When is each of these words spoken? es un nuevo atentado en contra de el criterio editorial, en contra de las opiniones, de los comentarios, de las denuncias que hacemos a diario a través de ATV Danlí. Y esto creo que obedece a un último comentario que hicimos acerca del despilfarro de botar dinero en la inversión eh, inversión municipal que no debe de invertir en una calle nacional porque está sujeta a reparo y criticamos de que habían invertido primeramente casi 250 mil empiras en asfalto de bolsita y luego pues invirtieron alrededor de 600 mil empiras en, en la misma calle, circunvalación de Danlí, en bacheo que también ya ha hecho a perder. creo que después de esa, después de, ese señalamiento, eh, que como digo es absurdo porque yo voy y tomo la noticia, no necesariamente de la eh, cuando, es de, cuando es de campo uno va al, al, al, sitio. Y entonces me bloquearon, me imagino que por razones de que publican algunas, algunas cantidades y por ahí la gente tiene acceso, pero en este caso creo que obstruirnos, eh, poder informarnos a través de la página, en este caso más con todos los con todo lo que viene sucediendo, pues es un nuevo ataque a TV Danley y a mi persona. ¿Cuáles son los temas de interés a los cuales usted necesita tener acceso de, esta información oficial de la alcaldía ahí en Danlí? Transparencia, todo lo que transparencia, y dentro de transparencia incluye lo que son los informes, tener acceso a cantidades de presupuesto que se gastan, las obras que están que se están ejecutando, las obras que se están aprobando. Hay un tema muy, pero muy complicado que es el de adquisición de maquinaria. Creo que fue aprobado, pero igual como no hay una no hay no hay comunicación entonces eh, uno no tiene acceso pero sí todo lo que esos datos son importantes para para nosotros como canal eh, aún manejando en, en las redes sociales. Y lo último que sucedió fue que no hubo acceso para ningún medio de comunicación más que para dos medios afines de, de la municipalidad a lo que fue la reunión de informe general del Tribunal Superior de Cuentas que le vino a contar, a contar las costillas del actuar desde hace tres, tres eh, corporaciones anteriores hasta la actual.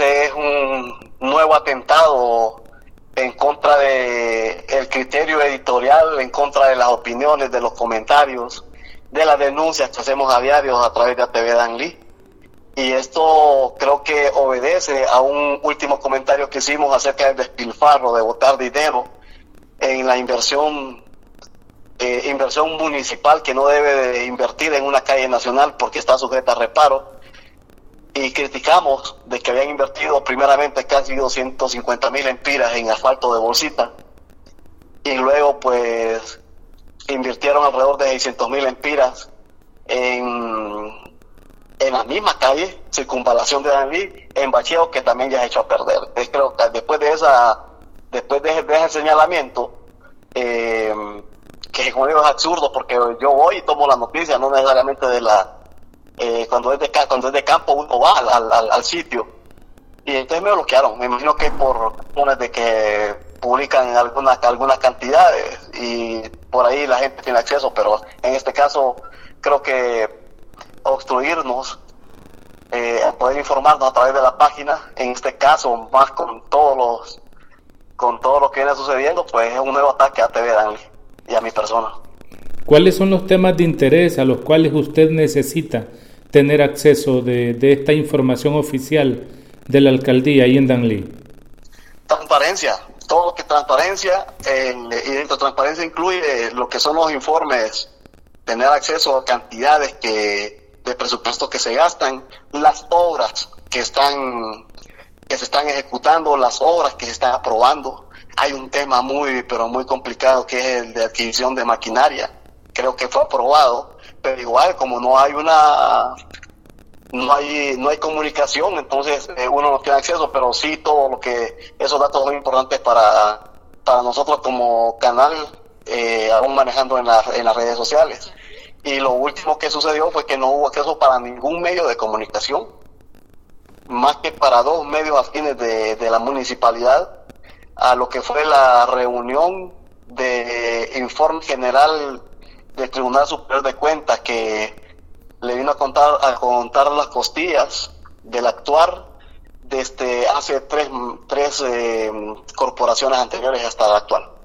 es 0.00 0.32
un 0.32 1.12
nuevo 1.20 1.54
atentado 1.54 2.62
en 3.14 3.32
contra 3.32 3.78
de 3.78 4.66
el 4.68 4.88
criterio 4.88 5.40
editorial, 5.40 6.20
en 6.20 6.30
contra 6.30 6.68
de 6.68 6.76
las 6.76 6.88
opiniones, 6.88 7.50
de 7.50 7.60
los 7.60 7.72
comentarios, 7.72 8.64
de 9.10 9.24
las 9.24 9.38
denuncias 9.38 9.90
que 9.90 10.00
hacemos 10.00 10.32
a 10.32 10.40
diario 10.40 10.76
a 10.76 10.92
través 10.92 11.16
de 11.16 11.22
ATV 11.22 11.54
Danlí. 11.54 11.98
Y 12.74 12.92
esto 12.92 13.74
creo 13.78 14.02
que 14.02 14.30
obedece 14.34 15.06
a 15.06 15.20
un 15.20 15.60
último 15.62 15.98
comentario 15.98 16.50
que 16.50 16.58
hicimos 16.58 16.94
acerca 16.94 17.28
del 17.28 17.36
despilfarro 17.36 18.14
de 18.14 18.22
botar 18.22 18.58
dinero 18.58 19.04
en 19.80 20.06
la 20.06 20.18
inversión 20.18 21.02
eh, 21.98 22.24
inversión 22.26 22.76
municipal 22.76 23.42
que 23.42 23.54
no 23.54 23.66
debe 23.68 23.94
de 23.94 24.24
invertir 24.26 24.74
en 24.74 24.84
una 24.84 25.00
calle 25.00 25.28
nacional 25.28 25.76
porque 25.78 25.98
está 25.98 26.18
sujeta 26.18 26.52
a 26.52 26.56
reparo 26.56 27.15
y 28.16 28.32
criticamos 28.32 29.14
de 29.26 29.40
que 29.40 29.50
habían 29.50 29.68
invertido 29.68 30.24
primeramente 30.24 30.84
casi 30.86 31.14
250 31.14 32.10
mil 32.10 32.26
empiras 32.26 32.74
en 32.74 32.90
asfalto 32.90 33.34
de 33.34 33.40
bolsita 33.40 33.92
y 35.04 35.14
luego 35.16 35.60
pues 35.60 36.40
invirtieron 37.08 37.64
alrededor 37.64 37.98
de 37.98 38.06
600 38.06 38.48
mil 38.48 38.64
empiras 38.64 39.28
en, 39.86 40.90
en 41.78 41.92
la 41.92 42.04
misma 42.04 42.38
calle, 42.38 42.82
circunvalación 42.90 43.62
de 43.62 43.68
Danlí, 43.68 44.28
en 44.34 44.50
bacheo 44.50 44.90
que 44.90 45.02
también 45.02 45.30
ya 45.30 45.42
ha 45.42 45.44
hecho 45.44 45.60
a 45.60 45.68
perder. 45.68 45.98
creo 46.32 46.56
que 46.56 46.70
después 46.70 46.98
de 46.98 47.12
esa, 47.12 47.66
después 48.10 48.42
de, 48.42 48.50
ese 48.50 48.88
señalamiento, 48.88 49.74
eh, 50.34 51.22
que 51.70 51.92
como 51.92 52.06
digo 52.06 52.22
es 52.22 52.28
absurdo 52.28 52.72
porque 52.72 52.94
yo 53.20 53.32
voy 53.32 53.58
y 53.58 53.62
tomo 53.62 53.86
la 53.86 53.96
noticia, 53.96 54.38
no 54.38 54.50
necesariamente 54.50 55.06
de 55.06 55.20
la 55.20 55.55
eh, 56.18 56.46
cuando, 56.48 56.72
es 56.72 56.78
de, 56.78 56.90
cuando 57.08 57.28
es 57.28 57.32
de 57.32 57.44
campo 57.44 57.72
uno 57.72 58.00
va 58.00 58.18
al, 58.18 58.52
al, 58.52 58.70
al, 58.70 58.84
sitio. 58.84 59.26
Y 60.04 60.16
entonces 60.16 60.42
me 60.42 60.52
bloquearon, 60.52 60.98
me 60.98 61.06
imagino 61.06 61.34
que 61.34 61.50
por 61.50 61.96
razones 61.96 62.38
de 62.38 62.50
que 62.50 63.14
publican 63.40 63.96
algunas, 63.96 64.42
algunas 64.42 64.78
cantidades 64.78 65.70
y 65.74 66.22
por 66.50 66.64
ahí 66.64 66.86
la 66.86 66.98
gente 66.98 67.22
tiene 67.22 67.38
acceso, 67.38 67.72
pero 67.74 68.00
en 68.22 68.34
este 68.34 68.52
caso 68.52 68.96
creo 69.40 69.62
que 69.62 70.08
obstruirnos, 70.84 71.78
eh, 72.70 73.00
poder 73.18 73.38
informarnos 73.38 73.88
a 73.88 73.92
través 73.92 74.14
de 74.14 74.22
la 74.22 74.38
página, 74.38 74.90
en 74.96 75.10
este 75.10 75.36
caso 75.36 75.88
más 75.92 76.10
con 76.12 76.42
todos 76.48 76.76
los 76.76 77.20
con 77.96 78.20
todo 78.20 78.40
lo 78.40 78.50
que 78.50 78.60
viene 78.60 78.76
sucediendo, 78.76 79.24
pues 79.26 79.52
es 79.52 79.58
un 79.58 79.72
nuevo 79.72 79.90
ataque 79.90 80.20
a 80.22 80.28
TV 80.28 80.48
Danley 80.48 80.90
y 81.28 81.34
a 81.34 81.40
mi 81.40 81.50
persona. 81.50 81.92
¿Cuáles 82.66 82.96
son 82.96 83.10
los 83.10 83.28
temas 83.28 83.56
de 83.56 83.62
interés 83.62 84.18
a 84.18 84.24
los 84.24 84.40
cuales 84.40 84.72
usted 84.74 85.08
necesita 85.10 85.86
tener 86.32 86.60
acceso 86.60 87.22
de, 87.22 87.56
esta 87.60 87.92
información 87.92 88.56
oficial 88.56 89.28
de 89.68 89.80
la 89.80 89.90
alcaldía 89.90 90.42
ahí 90.44 90.58
en 90.58 90.66
Danlí? 90.66 91.08
Transparencia, 92.08 92.76
todo 93.06 93.26
lo 93.26 93.34
que 93.36 93.44
transparencia, 93.44 94.26
y 94.40 95.10
dentro 95.12 95.36
de 95.36 95.40
transparencia 95.40 95.84
incluye 95.84 96.50
lo 96.54 96.68
que 96.68 96.80
son 96.80 96.96
los 96.96 97.12
informes, 97.12 97.88
tener 98.44 98.66
acceso 98.66 99.16
a 99.16 99.24
cantidades 99.24 99.94
de 100.02 100.94
presupuesto 100.98 101.48
que 101.48 101.60
se 101.60 101.72
gastan, 101.72 102.24
las 102.50 102.84
obras 102.90 103.48
que 103.70 103.78
están 103.78 104.66
que 105.28 105.36
se 105.36 105.44
están 105.44 105.68
ejecutando, 105.68 106.36
las 106.36 106.60
obras 106.60 106.94
que 106.94 107.06
se 107.06 107.12
están 107.12 107.32
aprobando. 107.32 108.08
Hay 108.36 108.52
un 108.52 108.70
tema 108.70 109.02
muy, 109.02 109.42
pero 109.42 109.68
muy 109.68 109.84
complicado 109.84 110.46
que 110.46 110.58
es 110.58 110.82
el 110.82 110.94
de 110.94 111.04
adquisición 111.04 111.54
de 111.54 111.64
maquinaria. 111.64 112.30
Creo 112.76 112.94
que 112.94 113.08
fue 113.08 113.22
aprobado, 113.22 113.96
pero 114.22 114.40
igual 114.40 114.76
como 114.76 115.00
no 115.00 115.18
hay 115.18 115.32
una 115.32 116.14
no 117.12 117.32
hay 117.32 117.76
no 117.78 117.88
hay 117.88 117.98
comunicación 117.98 118.78
entonces 118.78 119.28
eh, 119.36 119.48
uno 119.48 119.70
no 119.70 119.78
tiene 119.78 119.96
acceso 119.98 120.32
pero 120.32 120.52
sí 120.52 120.76
todo 120.78 121.08
lo 121.08 121.20
que 121.20 121.72
esos 121.78 122.00
datos 122.00 122.24
son 122.24 122.34
importantes 122.34 122.80
para 122.80 123.40
para 123.84 124.02
nosotros 124.02 124.40
como 124.40 124.98
canal 124.98 125.32
eh, 125.86 126.30
aún 126.32 126.54
manejando 126.54 126.98
en, 126.98 127.06
en 127.06 127.44
las 127.44 127.56
redes 127.56 127.76
sociales. 127.76 128.32
Y 128.82 128.98
lo 128.98 129.12
último 129.12 129.56
que 129.58 129.70
sucedió 129.70 130.10
fue 130.10 130.26
que 130.26 130.36
no 130.36 130.50
hubo 130.50 130.66
acceso 130.66 130.98
para 130.98 131.18
ningún 131.20 131.62
medio 131.62 131.86
de 131.86 131.96
comunicación 131.96 132.66
más 133.88 134.16
que 134.16 134.32
para 134.32 134.64
dos 134.64 134.84
medios 134.84 135.16
afines 135.16 135.56
de, 135.58 135.94
de 135.94 136.10
la 136.10 136.18
municipalidad 136.18 137.08
a 137.76 137.94
lo 137.94 138.08
que 138.08 138.20
fue 138.20 138.44
la 138.44 138.86
reunión 138.86 139.72
de 140.08 140.90
informe 140.96 141.42
general 141.42 142.20
del 142.76 142.90
Tribunal 142.90 143.26
Superior 143.26 143.62
de 143.64 143.74
Cuentas 143.74 144.20
que 144.20 144.98
le 145.40 145.54
vino 145.54 145.70
a 145.72 145.78
contar, 145.78 146.18
a 146.22 146.34
contar 146.34 146.90
las 146.92 147.08
costillas 147.08 147.90
del 148.22 148.46
actuar 148.46 149.06
desde 149.62 150.28
hace 150.28 150.60
tres, 150.60 150.88
tres 151.26 151.60
eh, 151.66 152.10
corporaciones 152.54 153.18
anteriores 153.18 153.64
hasta 153.64 153.88
la 153.88 153.96
actual. 153.98 154.35